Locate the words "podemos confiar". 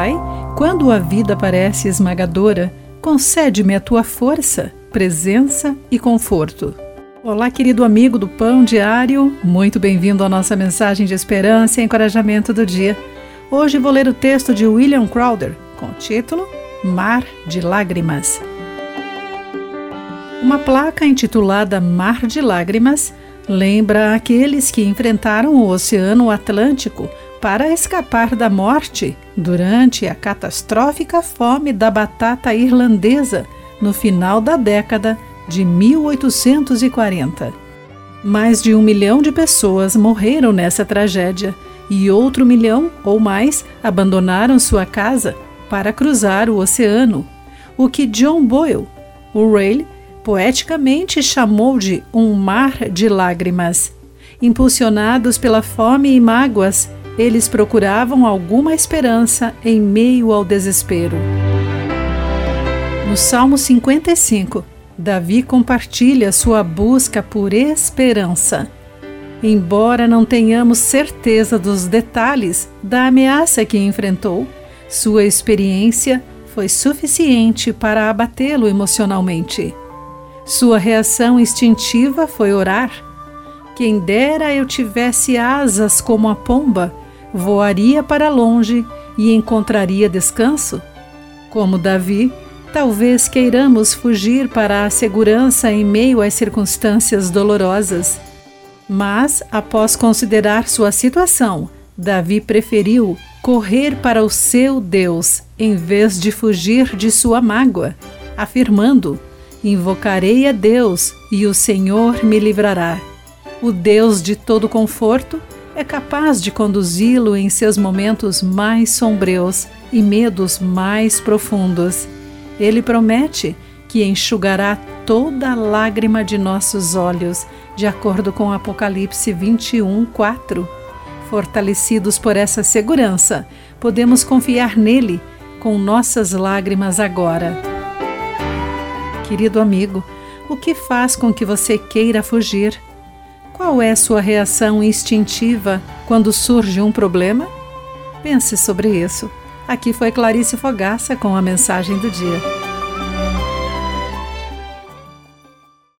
133.80-134.76